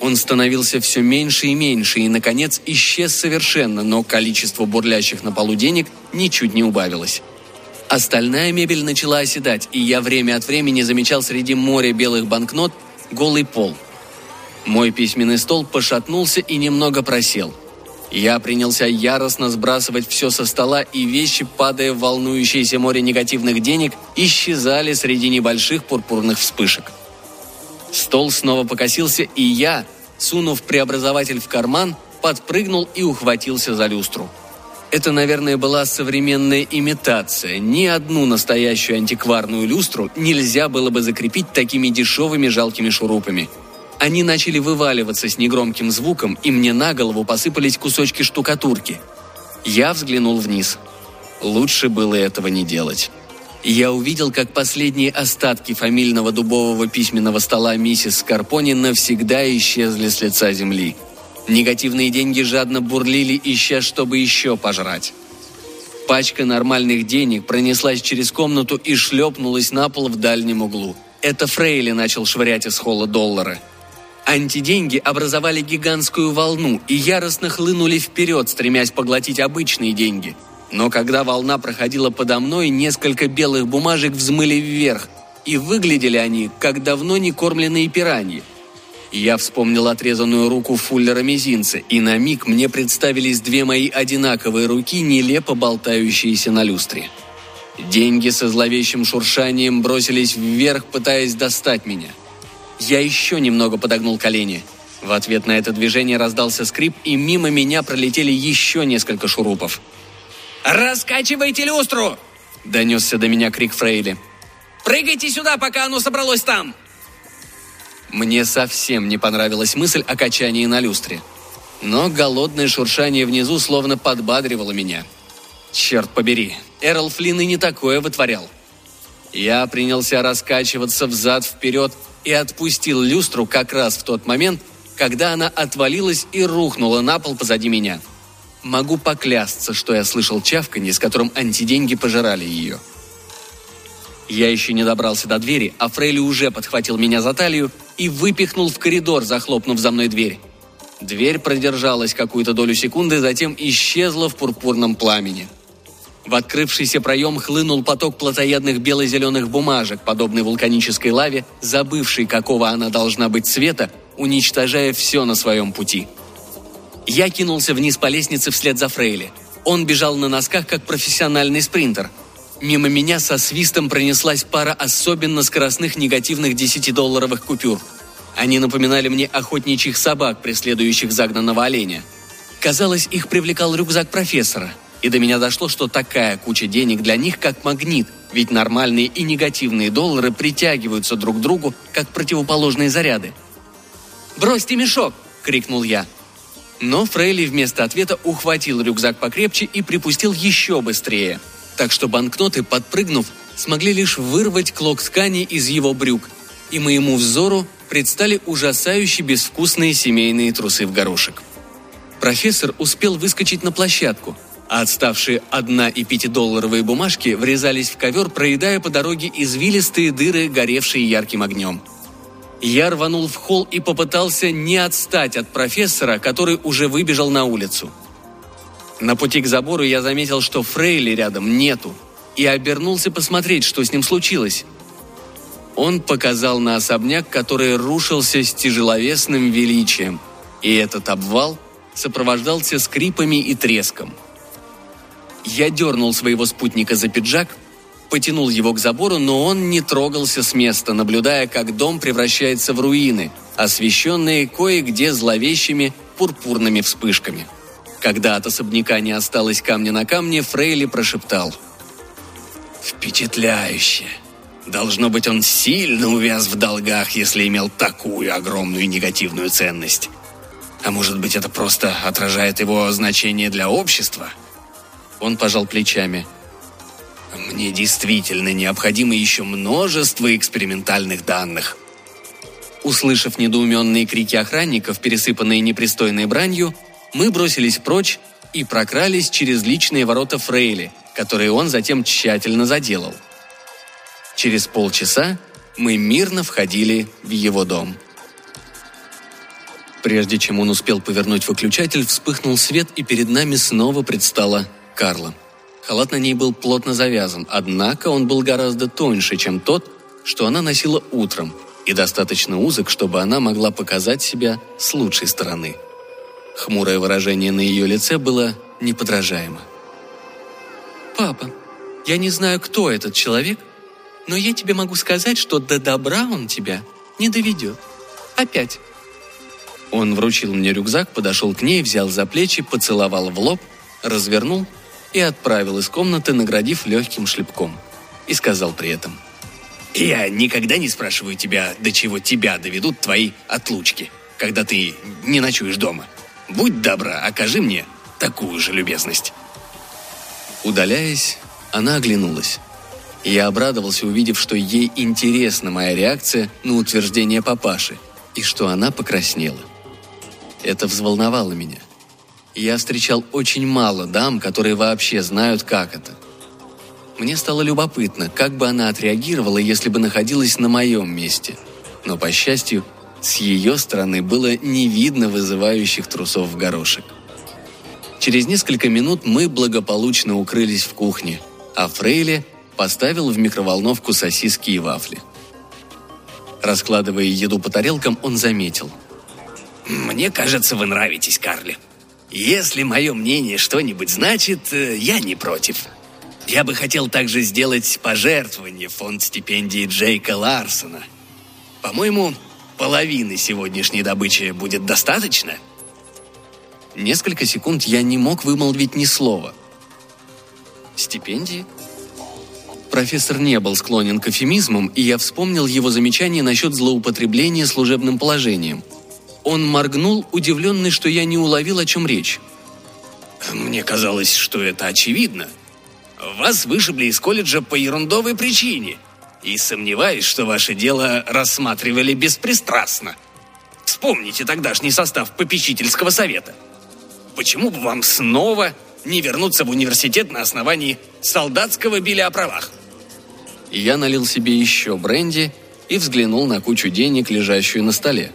Он 0.00 0.14
становился 0.14 0.80
все 0.80 1.00
меньше 1.00 1.48
и 1.48 1.54
меньше 1.54 2.00
и, 2.00 2.08
наконец, 2.08 2.60
исчез 2.64 3.14
совершенно, 3.14 3.82
но 3.82 4.02
количество 4.02 4.66
бурлящих 4.66 5.24
на 5.24 5.32
полу 5.32 5.54
денег 5.56 5.88
ничуть 6.12 6.54
не 6.54 6.62
убавилось. 6.62 7.22
Остальная 7.88 8.50
мебель 8.52 8.84
начала 8.84 9.18
оседать, 9.18 9.68
и 9.72 9.80
я 9.80 10.00
время 10.00 10.36
от 10.36 10.46
времени 10.46 10.82
замечал 10.82 11.22
среди 11.22 11.54
моря 11.54 11.92
белых 11.92 12.26
банкнот 12.26 12.72
голый 13.12 13.44
пол. 13.44 13.76
Мой 14.64 14.90
письменный 14.90 15.38
стол 15.38 15.64
пошатнулся 15.64 16.40
и 16.40 16.56
немного 16.56 17.02
просел. 17.02 17.54
Я 18.10 18.38
принялся 18.40 18.86
яростно 18.86 19.50
сбрасывать 19.50 20.08
все 20.08 20.30
со 20.30 20.46
стола, 20.46 20.82
и 20.82 21.04
вещи, 21.04 21.46
падая 21.56 21.92
в 21.92 21.98
волнующееся 21.98 22.78
море 22.78 23.00
негативных 23.00 23.60
денег, 23.60 23.92
исчезали 24.16 24.92
среди 24.92 25.28
небольших 25.28 25.84
пурпурных 25.84 26.38
вспышек. 26.38 26.90
Стол 27.92 28.30
снова 28.30 28.66
покосился, 28.66 29.22
и 29.22 29.42
я, 29.42 29.86
сунув 30.18 30.62
преобразователь 30.62 31.40
в 31.40 31.48
карман, 31.48 31.96
подпрыгнул 32.20 32.88
и 32.94 33.02
ухватился 33.02 33.74
за 33.74 33.86
люстру. 33.86 34.28
Это, 34.96 35.12
наверное, 35.12 35.58
была 35.58 35.84
современная 35.84 36.66
имитация. 36.70 37.58
Ни 37.58 37.84
одну 37.84 38.24
настоящую 38.24 38.96
антикварную 38.96 39.68
люстру 39.68 40.10
нельзя 40.16 40.70
было 40.70 40.88
бы 40.88 41.02
закрепить 41.02 41.52
такими 41.52 41.88
дешевыми 41.88 42.48
жалкими 42.48 42.90
шурупами– 42.90 43.48
они 43.98 44.22
начали 44.22 44.58
вываливаться 44.58 45.28
с 45.28 45.38
негромким 45.38 45.90
звуком, 45.90 46.38
и 46.42 46.50
мне 46.50 46.72
на 46.72 46.92
голову 46.92 47.24
посыпались 47.24 47.78
кусочки 47.78 48.22
штукатурки. 48.22 49.00
Я 49.64 49.94
взглянул 49.94 50.38
вниз. 50.38 50.78
Лучше 51.40 51.88
было 51.88 52.14
этого 52.14 52.48
не 52.48 52.64
делать. 52.64 53.10
Я 53.64 53.92
увидел, 53.92 54.30
как 54.30 54.52
последние 54.52 55.10
остатки 55.10 55.72
фамильного 55.72 56.30
дубового 56.30 56.86
письменного 56.88 57.38
стола 57.38 57.76
миссис 57.76 58.18
Скарпони 58.18 58.74
навсегда 58.74 59.44
исчезли 59.56 60.08
с 60.08 60.20
лица 60.20 60.52
земли. 60.52 60.94
Негативные 61.48 62.10
деньги 62.10 62.42
жадно 62.42 62.80
бурлили, 62.80 63.40
ища, 63.42 63.80
чтобы 63.80 64.18
еще 64.18 64.56
пожрать. 64.56 65.12
Пачка 66.08 66.44
нормальных 66.44 67.06
денег 67.06 67.46
пронеслась 67.46 68.02
через 68.02 68.32
комнату 68.32 68.76
и 68.76 68.94
шлепнулась 68.94 69.72
на 69.72 69.88
пол 69.88 70.08
в 70.08 70.16
дальнем 70.16 70.62
углу. 70.62 70.96
Это 71.20 71.46
Фрейли 71.46 71.92
начал 71.92 72.26
швырять 72.26 72.66
из 72.66 72.78
холла 72.78 73.06
доллары– 73.06 73.58
Антиденьги 74.26 74.96
образовали 74.96 75.60
гигантскую 75.60 76.32
волну 76.32 76.80
и 76.88 76.94
яростно 76.96 77.48
хлынули 77.48 78.00
вперед, 78.00 78.48
стремясь 78.48 78.90
поглотить 78.90 79.38
обычные 79.38 79.92
деньги. 79.92 80.34
Но 80.72 80.90
когда 80.90 81.22
волна 81.22 81.58
проходила 81.58 82.10
подо 82.10 82.40
мной, 82.40 82.68
несколько 82.68 83.28
белых 83.28 83.68
бумажек 83.68 84.12
взмыли 84.14 84.56
вверх, 84.56 85.08
и 85.44 85.58
выглядели 85.58 86.16
они, 86.16 86.50
как 86.58 86.82
давно 86.82 87.18
не 87.18 87.30
кормленные 87.30 87.86
пираньи. 87.88 88.42
Я 89.12 89.36
вспомнил 89.36 89.88
отрезанную 89.88 90.48
руку 90.48 90.76
Фуллера 90.76 91.20
мизинца, 91.20 91.78
и 91.78 92.00
на 92.00 92.18
миг 92.18 92.46
мне 92.46 92.68
представились 92.68 93.40
две 93.40 93.64
мои 93.64 93.88
одинаковые 93.88 94.66
руки, 94.66 95.00
нелепо 95.00 95.54
болтающиеся 95.54 96.50
на 96.50 96.64
люстре. 96.64 97.08
Деньги 97.90 98.30
со 98.30 98.48
зловещим 98.48 99.04
шуршанием 99.04 99.82
бросились 99.82 100.36
вверх, 100.36 100.84
пытаясь 100.86 101.34
достать 101.34 101.86
меня– 101.86 102.08
я 102.78 103.00
еще 103.00 103.40
немного 103.40 103.78
подогнул 103.78 104.18
колени. 104.18 104.62
В 105.02 105.12
ответ 105.12 105.46
на 105.46 105.52
это 105.52 105.72
движение 105.72 106.16
раздался 106.16 106.64
скрип, 106.64 106.94
и 107.04 107.16
мимо 107.16 107.50
меня 107.50 107.82
пролетели 107.82 108.30
еще 108.32 108.84
несколько 108.84 109.28
шурупов. 109.28 109.80
«Раскачивайте 110.64 111.64
люстру!»– 111.64 112.18
донесся 112.64 113.18
до 113.18 113.28
меня 113.28 113.50
крик 113.50 113.72
Фрейли. 113.72 114.16
«Прыгайте 114.84 115.30
сюда, 115.30 115.58
пока 115.58 115.84
оно 115.86 116.00
собралось 116.00 116.42
там!» 116.42 116.74
Мне 118.16 118.46
совсем 118.46 119.10
не 119.10 119.18
понравилась 119.18 119.76
мысль 119.76 120.02
о 120.06 120.16
качании 120.16 120.64
на 120.64 120.80
люстре. 120.80 121.20
Но 121.82 122.08
голодное 122.08 122.66
шуршание 122.66 123.26
внизу 123.26 123.58
словно 123.58 123.98
подбадривало 123.98 124.70
меня. 124.70 125.04
Черт 125.70 126.08
побери, 126.08 126.56
Эрл 126.80 127.10
Флинн 127.10 127.42
и 127.42 127.44
не 127.44 127.58
такое 127.58 128.00
вытворял. 128.00 128.48
Я 129.34 129.66
принялся 129.66 130.22
раскачиваться 130.22 131.06
взад-вперед, 131.06 131.92
и 132.24 132.32
отпустил 132.32 133.02
люстру 133.02 133.44
как 133.44 133.74
раз 133.74 133.98
в 133.98 134.04
тот 134.04 134.26
момент, 134.26 134.62
когда 134.96 135.34
она 135.34 135.48
отвалилась 135.48 136.26
и 136.32 136.42
рухнула 136.42 137.02
на 137.02 137.18
пол 137.18 137.36
позади 137.36 137.68
меня. 137.68 138.00
Могу 138.62 138.96
поклясться, 138.96 139.74
что 139.74 139.94
я 139.94 140.04
слышал 140.04 140.40
чавканье, 140.40 140.94
с 140.94 140.98
которым 140.98 141.30
антиденьги 141.34 141.96
пожирали 141.96 142.46
ее. 142.46 142.78
Я 144.30 144.50
еще 144.50 144.72
не 144.72 144.84
добрался 144.84 145.28
до 145.28 145.38
двери, 145.38 145.74
а 145.76 145.90
Фрейли 145.90 146.18
уже 146.18 146.50
подхватил 146.50 146.96
меня 146.96 147.20
за 147.20 147.34
талию 147.34 147.70
и 147.98 148.08
выпихнул 148.08 148.70
в 148.70 148.78
коридор, 148.78 149.24
захлопнув 149.24 149.78
за 149.78 149.90
мной 149.90 150.08
дверь. 150.08 150.38
Дверь 151.00 151.38
продержалась 151.38 152.14
какую-то 152.14 152.52
долю 152.52 152.74
секунды, 152.74 153.20
затем 153.20 153.54
исчезла 153.58 154.28
в 154.28 154.36
пурпурном 154.36 154.94
пламени. 154.94 155.48
В 156.26 156.34
открывшийся 156.34 157.00
проем 157.00 157.38
хлынул 157.38 157.84
поток 157.84 158.18
плотоядных 158.18 158.80
бело-зеленых 158.80 159.48
бумажек, 159.48 160.00
подобный 160.00 160.42
вулканической 160.42 161.12
лаве, 161.12 161.44
забывшей, 161.60 162.26
какого 162.26 162.68
она 162.70 162.88
должна 162.88 163.28
быть 163.28 163.46
цвета, 163.46 163.90
уничтожая 164.16 164.92
все 164.92 165.24
на 165.24 165.36
своем 165.36 165.72
пути. 165.72 166.08
Я 167.06 167.30
кинулся 167.30 167.74
вниз 167.74 167.96
по 167.96 168.06
лестнице 168.06 168.50
вслед 168.50 168.78
за 168.78 168.88
Фрейли. 168.88 169.30
Он 169.64 169.86
бежал 169.86 170.16
на 170.16 170.28
носках, 170.28 170.66
как 170.66 170.82
профессиональный 170.82 171.62
спринтер. 171.62 172.10
Мимо 172.60 172.88
меня 172.88 173.20
со 173.20 173.38
свистом 173.38 173.88
пронеслась 173.88 174.44
пара 174.44 174.72
особенно 174.72 175.42
скоростных 175.42 175.96
негативных 175.96 176.54
10-долларовых 176.54 177.44
купюр. 177.44 177.80
Они 178.34 178.58
напоминали 178.58 179.08
мне 179.08 179.26
охотничьих 179.26 179.96
собак, 179.96 180.42
преследующих 180.42 181.12
загнанного 181.12 181.64
оленя. 181.64 182.02
Казалось, 182.60 183.08
их 183.10 183.28
привлекал 183.28 183.74
рюкзак 183.74 184.10
профессора– 184.10 184.72
и 185.02 185.08
до 185.08 185.18
меня 185.18 185.38
дошло, 185.38 185.68
что 185.68 185.88
такая 185.88 186.36
куча 186.36 186.66
денег 186.66 187.02
для 187.02 187.16
них 187.16 187.38
как 187.38 187.64
магнит, 187.64 188.08
ведь 188.32 188.50
нормальные 188.50 189.06
и 189.06 189.22
негативные 189.22 189.90
доллары 189.90 190.32
притягиваются 190.32 191.16
друг 191.16 191.38
к 191.38 191.40
другу, 191.40 191.74
как 191.92 192.08
противоположные 192.08 192.90
заряды. 192.90 193.32
«Бросьте 194.36 194.76
мешок!»– 194.76 195.14
крикнул 195.42 195.82
я. 195.82 196.06
Но 196.80 197.06
Фрейли 197.06 197.46
вместо 197.46 197.84
ответа 197.84 198.18
ухватил 198.24 198.82
рюкзак 198.82 199.18
покрепче 199.18 199.66
и 199.66 199.80
припустил 199.80 200.32
еще 200.32 200.82
быстрее. 200.82 201.40
Так 201.76 201.92
что 201.92 202.08
банкноты, 202.08 202.62
подпрыгнув, 202.62 203.26
смогли 203.56 203.92
лишь 203.92 204.18
вырвать 204.18 204.72
клок 204.72 205.02
ткани 205.02 205.42
из 205.42 205.68
его 205.68 205.94
брюк, 205.94 206.28
и 206.70 206.78
моему 206.78 207.16
взору 207.16 207.66
предстали 207.88 208.40
ужасающе 208.46 209.22
безвкусные 209.22 209.94
семейные 209.94 210.52
трусы 210.52 210.86
в 210.86 210.92
горошек. 210.92 211.42
Профессор 212.20 212.74
успел 212.78 213.16
выскочить 213.16 213.62
на 213.62 213.72
площадку– 213.72 214.36
а 214.68 214.80
отставшие 214.80 215.42
одна- 215.50 215.88
и 215.88 216.04
пятидолларовые 216.04 216.82
бумажки 216.82 217.30
врезались 217.30 217.90
в 217.90 217.96
ковер, 217.96 218.30
проедая 218.30 218.80
по 218.80 218.90
дороге 218.90 219.30
извилистые 219.34 220.12
дыры, 220.12 220.48
горевшие 220.48 221.08
ярким 221.08 221.42
огнем. 221.42 221.80
Я 222.60 222.90
рванул 222.90 223.28
в 223.28 223.34
холл 223.34 223.68
и 223.70 223.80
попытался 223.80 224.50
не 224.50 224.78
отстать 224.78 225.36
от 225.36 225.48
профессора, 225.48 226.18
который 226.18 226.58
уже 226.64 226.88
выбежал 226.88 227.30
на 227.30 227.44
улицу. 227.44 227.90
На 229.00 229.16
пути 229.16 229.40
к 229.42 229.46
забору 229.46 229.82
я 229.82 230.02
заметил, 230.02 230.40
что 230.40 230.62
Фрейли 230.62 231.10
рядом 231.10 231.58
нету, 231.58 231.94
и 232.34 232.46
обернулся 232.46 233.10
посмотреть, 233.10 233.64
что 233.64 233.84
с 233.84 233.92
ним 233.92 234.02
случилось. 234.02 234.64
Он 235.74 236.00
показал 236.00 236.58
на 236.58 236.76
особняк, 236.76 237.28
который 237.28 237.76
рушился 237.76 238.42
с 238.42 238.54
тяжеловесным 238.54 239.50
величием, 239.50 240.20
и 240.62 240.74
этот 240.74 241.08
обвал 241.08 241.58
сопровождался 241.94 242.78
скрипами 242.78 243.36
и 243.36 243.54
треском– 243.54 244.14
я 245.46 245.70
дернул 245.70 246.12
своего 246.12 246.44
спутника 246.44 246.96
за 246.96 247.08
пиджак, 247.08 247.56
потянул 248.10 248.48
его 248.48 248.72
к 248.72 248.78
забору, 248.78 249.18
но 249.18 249.44
он 249.44 249.70
не 249.70 249.80
трогался 249.80 250.42
с 250.42 250.54
места, 250.54 250.92
наблюдая, 250.92 251.46
как 251.46 251.76
дом 251.76 252.00
превращается 252.00 252.74
в 252.74 252.80
руины, 252.80 253.30
освещенные 253.54 254.48
кое-где 254.48 255.12
зловещими 255.12 255.92
пурпурными 256.18 256.80
вспышками. 256.80 257.46
Когда 258.06 258.36
от 258.36 258.46
особняка 258.46 259.00
не 259.00 259.10
осталось 259.10 259.60
камня 259.60 259.90
на 259.90 260.04
камне, 260.04 260.40
Фрейли 260.40 260.84
прошептал. 260.84 261.52
«Впечатляюще! 262.80 264.04
Должно 264.64 265.10
быть, 265.10 265.26
он 265.26 265.42
сильно 265.42 266.06
увяз 266.06 266.46
в 266.46 266.54
долгах, 266.54 267.10
если 267.16 267.48
имел 267.48 267.68
такую 267.68 268.32
огромную 268.32 268.88
негативную 268.88 269.50
ценность. 269.50 270.08
А 270.84 270.92
может 270.92 271.18
быть, 271.18 271.34
это 271.34 271.48
просто 271.48 271.92
отражает 272.04 272.60
его 272.60 272.92
значение 272.92 273.50
для 273.50 273.68
общества?» 273.68 274.28
Он 275.18 275.36
пожал 275.36 275.66
плечами. 275.66 276.28
«Мне 277.36 277.72
действительно 277.72 278.52
необходимо 278.52 279.16
еще 279.16 279.42
множество 279.42 280.36
экспериментальных 280.36 281.24
данных». 281.24 281.76
Услышав 282.84 283.36
недоуменные 283.36 284.06
крики 284.06 284.36
охранников, 284.36 285.00
пересыпанные 285.00 285.58
непристойной 285.58 286.26
бранью, 286.26 286.72
мы 287.14 287.30
бросились 287.30 287.78
прочь 287.78 288.18
и 288.52 288.64
прокрались 288.64 289.30
через 289.30 289.62
личные 289.62 290.04
ворота 290.04 290.38
Фрейли, 290.38 290.92
которые 291.14 291.52
он 291.52 291.68
затем 291.68 292.04
тщательно 292.04 292.66
заделал. 292.66 293.14
Через 294.34 294.66
полчаса 294.66 295.38
мы 295.76 295.96
мирно 295.96 296.42
входили 296.42 297.08
в 297.22 297.30
его 297.30 297.64
дом. 297.64 297.96
Прежде 300.02 300.38
чем 300.38 300.60
он 300.60 300.70
успел 300.70 301.00
повернуть 301.00 301.48
выключатель, 301.48 302.06
вспыхнул 302.06 302.56
свет, 302.56 302.88
и 302.96 303.02
перед 303.02 303.28
нами 303.28 303.56
снова 303.56 304.02
предстала 304.02 304.66
Карла. 304.94 305.34
Халат 305.82 306.12
на 306.12 306.16
ней 306.16 306.34
был 306.34 306.52
плотно 306.52 306.94
завязан, 306.94 307.46
однако 307.50 308.08
он 308.08 308.26
был 308.26 308.42
гораздо 308.42 308.88
тоньше, 308.88 309.36
чем 309.36 309.60
тот, 309.60 309.90
что 310.24 310.46
она 310.46 310.62
носила 310.62 311.02
утром, 311.12 311.54
и 311.86 311.92
достаточно 311.92 312.58
узок, 312.58 312.90
чтобы 312.90 313.20
она 313.20 313.40
могла 313.40 313.70
показать 313.70 314.22
себя 314.22 314.60
с 314.78 314.94
лучшей 314.94 315.28
стороны. 315.28 315.76
Хмурое 316.56 316.98
выражение 316.98 317.52
на 317.52 317.60
ее 317.60 317.86
лице 317.86 318.16
было 318.16 318.54
неподражаемо. 318.80 319.60
«Папа, 321.16 321.50
я 322.06 322.16
не 322.16 322.30
знаю, 322.30 322.60
кто 322.60 322.90
этот 322.90 323.14
человек, 323.14 323.58
но 324.26 324.36
я 324.36 324.54
тебе 324.54 324.72
могу 324.72 324.94
сказать, 324.94 325.36
что 325.36 325.58
до 325.58 325.78
добра 325.78 326.22
он 326.22 326.48
тебя 326.48 326.82
не 327.18 327.28
доведет. 327.28 327.76
Опять». 328.36 328.80
Он 329.90 330.14
вручил 330.14 330.52
мне 330.54 330.72
рюкзак, 330.72 331.10
подошел 331.12 331.54
к 331.54 331.62
ней, 331.62 331.82
взял 331.82 332.08
за 332.08 332.26
плечи, 332.26 332.62
поцеловал 332.62 333.30
в 333.30 333.38
лоб, 333.38 333.60
развернул 334.02 334.66
и 335.12 335.20
отправил 335.20 335.78
из 335.78 335.88
комнаты, 335.88 336.32
наградив 336.32 336.86
легким 336.86 337.26
шлепком. 337.26 337.78
И 338.26 338.34
сказал 338.34 338.72
при 338.72 338.88
этом. 338.88 339.16
«Я 339.94 340.28
никогда 340.28 340.78
не 340.78 340.88
спрашиваю 340.88 341.36
тебя, 341.36 341.74
до 341.78 341.92
чего 341.92 342.18
тебя 342.18 342.58
доведут 342.58 343.00
твои 343.00 343.30
отлучки, 343.46 344.10
когда 344.38 344.64
ты 344.64 344.94
не 345.24 345.40
ночуешь 345.40 345.76
дома. 345.76 346.06
Будь 346.48 346.80
добра, 346.82 347.20
окажи 347.20 347.60
мне 347.60 347.84
такую 348.18 348.58
же 348.60 348.72
любезность». 348.72 349.32
Удаляясь, 350.64 351.38
она 351.72 351.96
оглянулась. 351.96 352.58
Я 353.22 353.46
обрадовался, 353.46 354.06
увидев, 354.06 354.38
что 354.38 354.56
ей 354.56 354.90
интересна 354.96 355.70
моя 355.70 355.94
реакция 355.94 356.48
на 356.64 356.74
утверждение 356.74 357.42
папаши, 357.42 357.98
и 358.34 358.42
что 358.42 358.68
она 358.68 358.90
покраснела. 358.90 359.60
Это 360.62 360.86
взволновало 360.86 361.52
меня. 361.52 361.78
Я 362.54 362.78
встречал 362.78 363.24
очень 363.32 363.66
мало 363.66 364.06
дам, 364.06 364.40
которые 364.40 364.74
вообще 364.74 365.22
знают, 365.22 365.62
как 365.62 365.94
это. 365.94 366.12
Мне 367.18 367.36
стало 367.36 367.62
любопытно, 367.62 368.28
как 368.28 368.56
бы 368.56 368.68
она 368.68 368.88
отреагировала, 368.88 369.58
если 369.58 369.88
бы 369.88 369.98
находилась 369.98 370.58
на 370.58 370.68
моем 370.68 371.10
месте. 371.14 371.56
Но, 372.04 372.16
по 372.16 372.30
счастью, 372.30 372.84
с 373.26 373.38
ее 373.38 373.76
стороны 373.76 374.22
было 374.22 374.56
не 374.56 374.86
видно 374.86 375.28
вызывающих 375.28 376.06
трусов 376.06 376.48
в 376.48 376.56
горошек. 376.56 377.04
Через 378.20 378.46
несколько 378.46 378.88
минут 378.88 379.26
мы 379.26 379.48
благополучно 379.48 380.38
укрылись 380.38 380.84
в 380.84 380.94
кухне, 380.94 381.40
а 381.74 381.88
Фрейли 381.88 382.46
поставил 382.76 383.30
в 383.30 383.36
микроволновку 383.36 384.12
сосиски 384.12 384.70
и 384.70 384.78
вафли. 384.78 385.18
Раскладывая 386.62 387.24
еду 387.24 387.58
по 387.58 387.68
тарелкам, 387.68 388.16
он 388.22 388.36
заметил. 388.36 388.90
«Мне 389.88 390.30
кажется, 390.30 390.76
вы 390.76 390.86
нравитесь, 390.86 391.38
Карли. 391.38 391.78
Если 392.30 392.84
мое 392.84 393.12
мнение 393.12 393.58
что-нибудь 393.58 394.10
значит, 394.10 394.72
э, 394.72 394.96
я 394.96 395.18
не 395.20 395.34
против. 395.34 395.86
Я 396.46 396.64
бы 396.64 396.74
хотел 396.74 397.08
также 397.08 397.42
сделать 397.42 397.98
пожертвование 398.02 398.88
в 398.88 398.94
фонд 398.94 399.22
стипендии 399.22 399.86
Джейка 399.86 400.36
Ларсона. 400.36 401.02
По-моему, 401.82 402.34
половины 402.76 403.36
сегодняшней 403.36 404.02
добычи 404.02 404.50
будет 404.50 404.86
достаточно?» 404.86 405.54
Несколько 406.94 407.44
секунд 407.44 407.84
я 407.84 408.02
не 408.02 408.16
мог 408.16 408.44
вымолвить 408.44 408.96
ни 408.96 409.04
слова. 409.04 409.54
«Стипендии?» 410.96 411.66
Профессор 412.90 413.38
не 413.38 413.60
был 413.60 413.76
склонен 413.76 414.20
к 414.20 414.28
эфемизмам, 414.28 414.86
и 414.86 415.02
я 415.02 415.18
вспомнил 415.18 415.66
его 415.66 415.90
замечание 415.90 416.42
насчет 416.42 416.74
злоупотребления 416.74 417.66
служебным 417.66 418.18
положением. 418.18 418.82
Он 419.44 419.66
моргнул, 419.66 420.24
удивленный, 420.32 420.90
что 420.90 421.10
я 421.10 421.26
не 421.26 421.36
уловил, 421.36 421.78
о 421.78 421.84
чем 421.84 422.06
речь. 422.06 422.40
«Мне 423.52 423.82
казалось, 423.82 424.34
что 424.34 424.62
это 424.62 424.86
очевидно. 424.86 425.48
Вас 426.38 426.64
вышибли 426.64 427.04
из 427.04 427.20
колледжа 427.20 427.60
по 427.60 427.74
ерундовой 427.74 428.34
причине, 428.34 428.96
и 429.46 429.56
сомневаюсь, 429.56 430.24
что 430.24 430.44
ваше 430.44 430.74
дело 430.74 431.24
рассматривали 431.26 432.12
беспристрастно. 432.12 433.16
Вспомните 433.86 434.44
тогдашний 434.44 434.90
состав 434.90 435.30
попечительского 435.36 436.10
совета– 436.10 436.54
почему 437.36 437.70
бы 437.70 437.78
вам 437.80 438.02
снова 438.02 438.72
не 439.04 439.20
вернуться 439.20 439.64
в 439.64 439.70
университет 439.70 440.32
на 440.32 440.40
основании 440.40 440.98
солдатского 441.20 442.00
биля 442.00 442.26
о 442.26 442.30
правах?» 442.32 442.72
Я 443.70 443.96
налил 443.96 444.26
себе 444.26 444.56
еще 444.56 444.96
бренди 444.96 445.52
и 445.88 445.98
взглянул 445.98 446.46
на 446.46 446.60
кучу 446.60 446.88
денег, 446.88 447.30
лежащую 447.30 447.84
на 447.84 447.92
столе. 447.92 448.32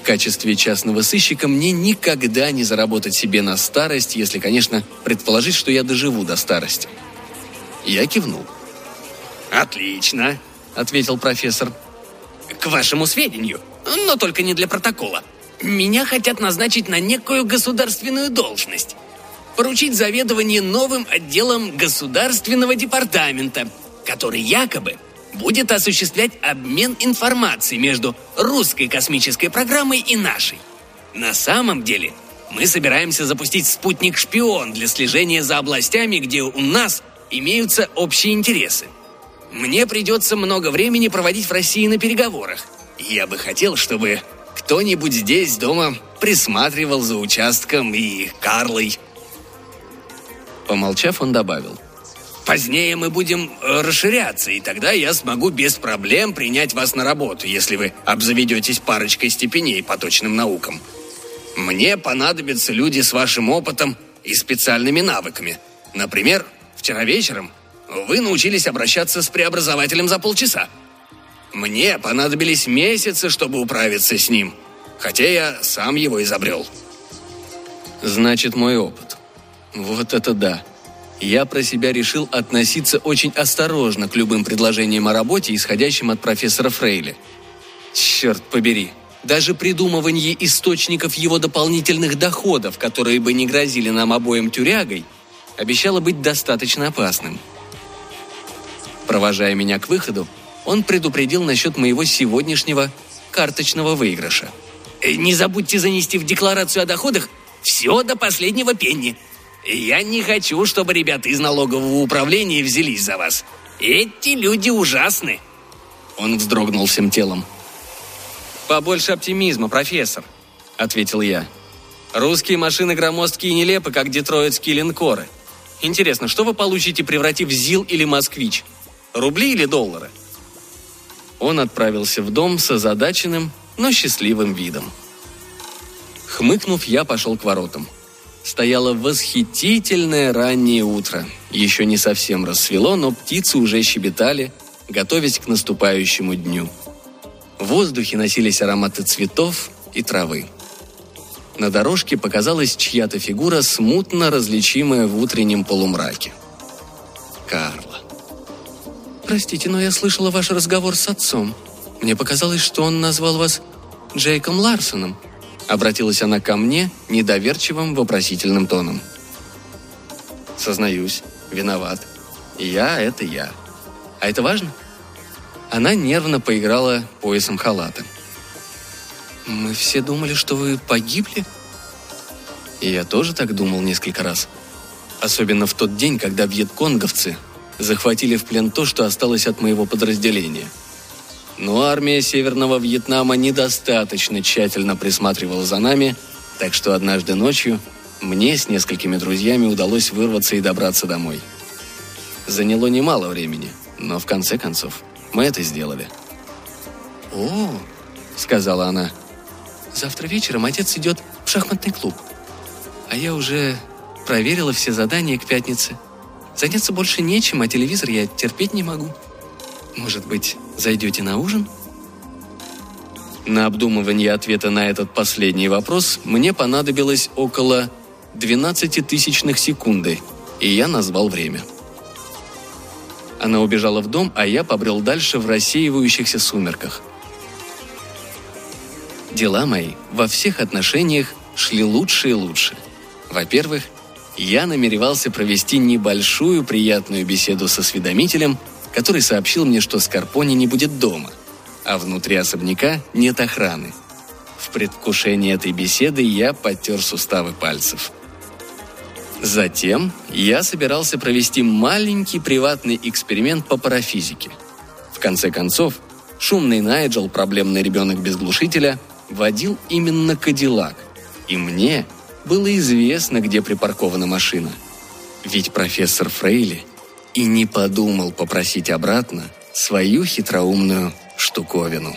В 0.00 0.06
качестве 0.06 0.54
частного 0.54 1.02
сыщика 1.02 1.48
мне 1.48 1.72
никогда 1.72 2.50
не 2.52 2.64
заработать 2.64 3.14
себе 3.14 3.42
на 3.42 3.56
старость, 3.56 4.16
если, 4.16 4.38
конечно, 4.38 4.82
предположить, 5.04 5.54
что 5.54 5.70
я 5.70 5.82
доживу 5.82 6.24
до 6.24 6.36
старости. 6.36 6.88
Я 7.84 8.06
кивнул. 8.06 8.46
«Отлично»,— 9.50 10.38
ответил 10.74 11.18
профессор. 11.18 11.72
«К 12.60 12.66
вашему 12.66 13.06
сведению, 13.06 13.60
но 14.06 14.16
только 14.16 14.42
не 14.42 14.54
для 14.54 14.68
протокола. 14.68 15.22
Меня 15.62 16.06
хотят 16.06 16.40
назначить 16.40 16.88
на 16.88 17.00
некую 17.00 17.44
государственную 17.44 18.30
должность. 18.30 18.96
Поручить 19.56 19.94
заведование 19.94 20.62
новым 20.62 21.06
отделом 21.10 21.76
государственного 21.76 22.74
департамента, 22.74 23.68
который 24.06 24.40
якобы 24.40 24.96
будет 25.34 25.70
осуществлять 25.70 26.32
обмен 26.40 26.96
информацией 27.00 27.80
между 27.80 28.16
русской 28.36 28.88
космической 28.88 29.48
программой 29.48 30.00
и 30.00 30.16
нашей. 30.16 30.58
На 31.14 31.34
самом 31.34 31.82
деле, 31.82 32.12
мы 32.50 32.66
собираемся 32.66 33.26
запустить 33.26 33.66
спутник-шпион 33.66 34.72
для 34.72 34.86
слежения 34.86 35.42
за 35.42 35.58
областями, 35.58 36.18
где 36.18 36.42
у 36.42 36.58
нас 36.60 37.02
имеются 37.30 37.88
общие 37.94 38.32
интересы. 38.32 38.86
Мне 39.52 39.86
придется 39.86 40.36
много 40.36 40.70
времени 40.70 41.08
проводить 41.08 41.46
в 41.46 41.52
России 41.52 41.86
на 41.86 41.98
переговорах. 41.98 42.66
Я 42.98 43.26
бы 43.26 43.38
хотел, 43.38 43.76
чтобы 43.76 44.20
кто-нибудь 44.54 45.12
здесь 45.12 45.56
дома 45.56 45.96
присматривал 46.20 47.00
за 47.00 47.16
участком 47.16 47.94
и 47.94 48.30
Карлой. 48.40 48.98
Помолчав, 50.66 51.20
он 51.20 51.32
добавил. 51.32 51.78
Позднее 52.46 52.96
мы 52.96 53.10
будем 53.10 53.50
э, 53.62 53.80
расширяться, 53.82 54.50
и 54.50 54.60
тогда 54.60 54.92
я 54.92 55.14
смогу 55.14 55.50
без 55.50 55.76
проблем 55.76 56.32
принять 56.32 56.74
вас 56.74 56.94
на 56.94 57.04
работу, 57.04 57.46
если 57.46 57.76
вы 57.76 57.92
обзаведетесь 58.04 58.80
парочкой 58.80 59.30
степеней 59.30 59.82
по 59.82 59.96
точным 59.96 60.36
наукам. 60.36 60.80
Мне 61.56 61.96
понадобятся 61.96 62.72
люди 62.72 63.00
с 63.00 63.12
вашим 63.12 63.50
опытом 63.50 63.96
и 64.24 64.34
специальными 64.34 65.00
навыками. 65.00 65.58
Например, 65.94 66.44
вчера 66.76 67.04
вечером 67.04 67.52
вы 68.06 68.20
научились 68.20 68.66
обращаться 68.66 69.22
с 69.22 69.28
преобразователем 69.28 70.08
за 70.08 70.18
полчаса– 70.18 70.68
мне 71.52 71.98
понадобились 71.98 72.66
месяцы, 72.66 73.28
чтобы 73.28 73.60
управиться 73.60 74.16
с 74.16 74.30
ним, 74.30 74.54
хотя 74.98 75.24
я 75.24 75.58
сам 75.62 75.96
его 75.96 76.22
изобрел. 76.22 76.66
Значит, 78.02 78.54
мой 78.54 78.76
опыт. 78.76 79.16
Вот 79.74 80.14
это 80.14 80.32
да. 80.32 80.62
Я 81.20 81.44
про 81.44 81.62
себя 81.62 81.92
решил 81.92 82.28
относиться 82.32 82.98
очень 82.98 83.32
осторожно 83.32 84.08
к 84.08 84.16
любым 84.16 84.44
предложениям 84.44 85.08
о 85.08 85.12
работе, 85.12 85.54
исходящим 85.54 86.10
от 86.10 86.20
профессора 86.20 86.70
Фрейли. 86.70 87.16
Черт 87.92 88.42
побери, 88.42 88.92
даже 89.24 89.54
придумывание 89.54 90.36
источников 90.38 91.14
его 91.14 91.38
дополнительных 91.38 92.16
доходов, 92.16 92.78
которые 92.78 93.20
бы 93.20 93.32
не 93.32 93.46
грозили 93.46 93.90
нам 93.90 94.12
обоим 94.12 94.50
тюрягой, 94.50 95.04
обещало 95.58 96.00
быть 96.00 96.22
достаточно 96.22 96.86
опасным. 96.86 97.38
Провожая 99.10 99.56
меня 99.56 99.80
к 99.80 99.88
выходу, 99.88 100.28
он 100.64 100.84
предупредил 100.84 101.42
насчет 101.42 101.76
моего 101.76 102.04
сегодняшнего 102.04 102.92
карточного 103.32 103.96
выигрыша. 103.96 104.48
«Э, 105.00 105.14
«Не 105.14 105.34
забудьте 105.34 105.80
занести 105.80 106.16
в 106.16 106.24
декларацию 106.24 106.84
о 106.84 106.86
доходах 106.86 107.28
все 107.60 108.04
до 108.04 108.14
последнего 108.14 108.72
пенни. 108.74 109.16
Я 109.66 110.04
не 110.04 110.22
хочу, 110.22 110.64
чтобы 110.64 110.94
ребята 110.94 111.28
из 111.28 111.40
налогового 111.40 112.00
управления 112.02 112.62
взялись 112.62 113.02
за 113.02 113.16
вас. 113.18 113.44
Эти 113.80 114.36
люди 114.36 114.70
ужасны». 114.70 115.40
Он 116.16 116.38
вздрогнул 116.38 116.86
всем 116.86 117.10
телом. 117.10 117.44
«Побольше 118.68 119.10
оптимизма, 119.10 119.68
профессор»,— 119.68 120.22
ответил 120.76 121.20
я. 121.20 121.48
«Русские 122.12 122.58
машины 122.58 122.94
громоздкие 122.94 123.50
и 123.50 123.56
нелепы, 123.56 123.90
как 123.90 124.08
детройтские 124.08 124.76
линкоры. 124.76 125.26
Интересно, 125.82 126.28
что 126.28 126.44
вы 126.44 126.54
получите, 126.54 127.02
превратив 127.02 127.50
ЗИЛ 127.50 127.82
или 127.88 128.04
Москвич? 128.04 128.62
Рубли 129.14 129.52
или 129.52 129.66
доллары?» 129.66 130.10
он 131.40 131.58
отправился 131.58 132.22
в 132.22 132.30
дом 132.30 132.58
с 132.58 132.70
озадаченным, 132.70 133.50
но 133.78 133.90
счастливым 133.90 134.52
видом. 134.52 134.84
Хмыкнув, 136.26 136.84
я 136.84 137.04
пошел 137.04 137.36
к 137.36 137.44
воротам. 137.44 137.88
Стояло 138.44 138.94
восхитительное 138.94 140.32
раннее 140.32 140.84
утро. 140.84 141.26
Еще 141.50 141.84
не 141.86 141.96
совсем 141.96 142.44
рассвело, 142.44 142.96
но 142.96 143.10
птицы 143.10 143.58
уже 143.58 143.82
щебетали, 143.82 144.52
готовясь 144.88 145.38
к 145.38 145.48
наступающему 145.48 146.34
дню. 146.34 146.68
В 147.58 147.66
воздухе 147.66 148.16
носились 148.16 148.62
ароматы 148.62 149.02
цветов 149.02 149.70
и 149.92 150.02
травы. 150.02 150.46
На 151.58 151.70
дорожке 151.70 152.16
показалась 152.16 152.76
чья-то 152.76 153.18
фигура, 153.18 153.60
смутно 153.60 154.30
различимая 154.30 155.06
в 155.06 155.18
утреннем 155.18 155.64
полумраке. 155.64 156.32
Карл. 157.46 157.89
«Простите, 159.30 159.70
но 159.70 159.80
я 159.80 159.92
слышала 159.92 160.32
ваш 160.32 160.50
разговор 160.50 160.96
с 160.96 161.06
отцом. 161.06 161.54
Мне 162.02 162.16
показалось, 162.16 162.60
что 162.60 162.82
он 162.82 163.00
назвал 163.00 163.38
вас 163.38 163.60
Джейком 164.16 164.58
Ларсоном. 164.58 165.16
Обратилась 165.68 166.20
она 166.20 166.40
ко 166.40 166.56
мне 166.56 166.90
недоверчивым 167.08 167.94
вопросительным 167.94 168.66
тоном. 168.66 169.00
Сознаюсь, 170.56 171.22
виноват. 171.52 172.04
Я— 172.58 173.00
это 173.00 173.24
я. 173.24 173.52
А 174.18 174.28
это 174.28 174.42
важно? 174.42 174.72
Она 175.70 175.94
нервно 175.94 176.40
поиграла 176.40 177.04
поясом 177.20 177.56
халата. 177.56 178.02
«Мы 179.46 179.74
все 179.74 180.00
думали, 180.02 180.34
что 180.34 180.56
вы 180.56 180.76
погибли?» 180.76 181.44
И 182.80 182.90
я 182.90 183.04
тоже 183.04 183.32
так 183.32 183.54
думал 183.54 183.80
несколько 183.80 184.24
раз. 184.24 184.48
Особенно 185.20 185.66
в 185.66 185.74
тот 185.74 185.96
день, 185.96 186.18
когда 186.18 186.46
вьетконговцы 186.46 187.36
захватили 187.80 188.36
в 188.36 188.44
плен 188.44 188.70
то, 188.70 188.84
что 188.84 189.04
осталось 189.04 189.46
от 189.46 189.60
моего 189.60 189.86
подразделения. 189.86 190.66
Но 191.58 191.82
армия 191.82 192.22
Северного 192.22 192.78
Вьетнама 192.78 193.36
недостаточно 193.36 194.42
тщательно 194.42 194.96
присматривала 194.96 195.64
за 195.64 195.78
нами, 195.78 196.14
так 196.58 196.74
что 196.74 196.94
однажды 196.94 197.34
ночью 197.34 197.80
мне 198.20 198.56
с 198.56 198.68
несколькими 198.68 199.16
друзьями 199.16 199.66
удалось 199.66 200.10
вырваться 200.10 200.56
и 200.56 200.60
добраться 200.60 201.06
домой. 201.06 201.40
Заняло 202.46 202.86
немало 202.86 203.28
времени, 203.28 203.70
но 203.98 204.18
в 204.18 204.26
конце 204.26 204.58
концов 204.58 205.02
мы 205.32 205.44
это 205.44 205.62
сделали. 205.62 206.08
«О,— 207.32 207.70
сказала 208.36 208.86
она,— 208.86 209.10
завтра 209.94 210.26
вечером 210.26 210.64
отец 210.64 210.96
идет 210.96 211.18
в 211.44 211.50
шахматный 211.50 211.92
клуб. 211.92 212.14
А 213.08 213.16
я 213.16 213.34
уже 213.34 213.76
проверила 214.26 214.72
все 214.72 214.92
задания 214.92 215.38
к 215.38 215.46
пятнице. 215.46 215.96
Заняться 216.56 216.92
больше 216.92 217.22
нечем, 217.22 217.62
а 217.62 217.68
телевизор 217.68 218.10
я 218.10 218.26
терпеть 218.26 218.74
не 218.74 218.82
могу. 218.82 219.08
Может 219.96 220.26
быть, 220.26 220.56
зайдете 220.76 221.22
на 221.22 221.38
ужин?» 221.38 221.66
На 223.46 223.66
обдумывание 223.66 224.32
ответа 224.32 224.70
на 224.70 224.88
этот 224.88 225.12
последний 225.12 225.68
вопрос 225.68 226.20
мне 226.24 226.52
понадобилось 226.52 227.30
около 227.36 227.90
12 228.34 229.06
тысячных 229.06 229.58
секунды, 229.58 230.20
и 230.60 230.68
я 230.68 230.86
назвал 230.86 231.28
время. 231.28 231.62
Она 233.40 233.60
убежала 233.60 234.02
в 234.02 234.06
дом, 234.06 234.30
а 234.36 234.46
я 234.46 234.62
побрел 234.64 235.00
дальше 235.00 235.38
в 235.38 235.48
рассеивающихся 235.48 236.38
сумерках. 236.38 237.02
Дела 239.32 239.64
мои 239.64 239.92
во 240.12 240.26
всех 240.26 240.60
отношениях 240.60 241.34
шли 241.56 241.82
лучше 241.82 242.30
и 242.30 242.34
лучше. 242.34 242.76
Во-первых, 243.30 243.84
я 244.36 244.66
намеревался 244.66 245.30
провести 245.30 245.78
небольшую 245.78 246.64
приятную 246.64 247.26
беседу 247.26 247.68
со 247.68 247.80
осведомителем, 247.80 248.58
который 248.94 249.22
сообщил 249.22 249.64
мне, 249.64 249.80
что 249.80 249.98
Скарпони 250.00 250.54
не 250.54 250.66
будет 250.66 250.98
дома, 250.98 251.30
а 251.84 251.98
внутри 251.98 252.36
особняка 252.36 253.00
нет 253.14 253.40
охраны. 253.40 253.92
В 254.58 254.70
предвкушении 254.70 255.54
этой 255.54 255.72
беседы 255.72 256.22
я 256.22 256.52
потер 256.52 257.00
суставы 257.00 257.52
пальцев– 257.52 258.12
Затем 259.42 260.12
я 260.30 260.62
собирался 260.62 261.18
провести 261.18 261.62
маленький 261.62 262.40
приватный 262.40 263.00
эксперимент 263.02 263.66
по 263.66 263.78
парафизике. 263.78 264.50
В 265.12 265.18
конце 265.18 265.50
концов, 265.50 265.94
шумный 266.38 266.80
Найджел, 266.80 267.28
проблемный 267.28 267.82
ребенок 267.82 268.20
без 268.20 268.36
глушителя, 268.36 268.98
водил 269.30 269.78
именно 269.88 270.36
Кадиллак, 270.36 270.94
и 271.48 271.56
мне 271.56 272.04
было 272.44 272.76
известно, 272.76 273.40
где 273.40 273.62
припаркована 273.62 274.26
машина. 274.26 274.70
Ведь 275.44 275.72
профессор 275.72 276.28
Фрейли 276.28 276.84
и 277.34 277.44
не 277.44 277.66
подумал 277.66 278.32
попросить 278.32 278.90
обратно 278.90 279.44
свою 279.72 280.24
хитроумную 280.24 281.12
штуковину. 281.36 282.14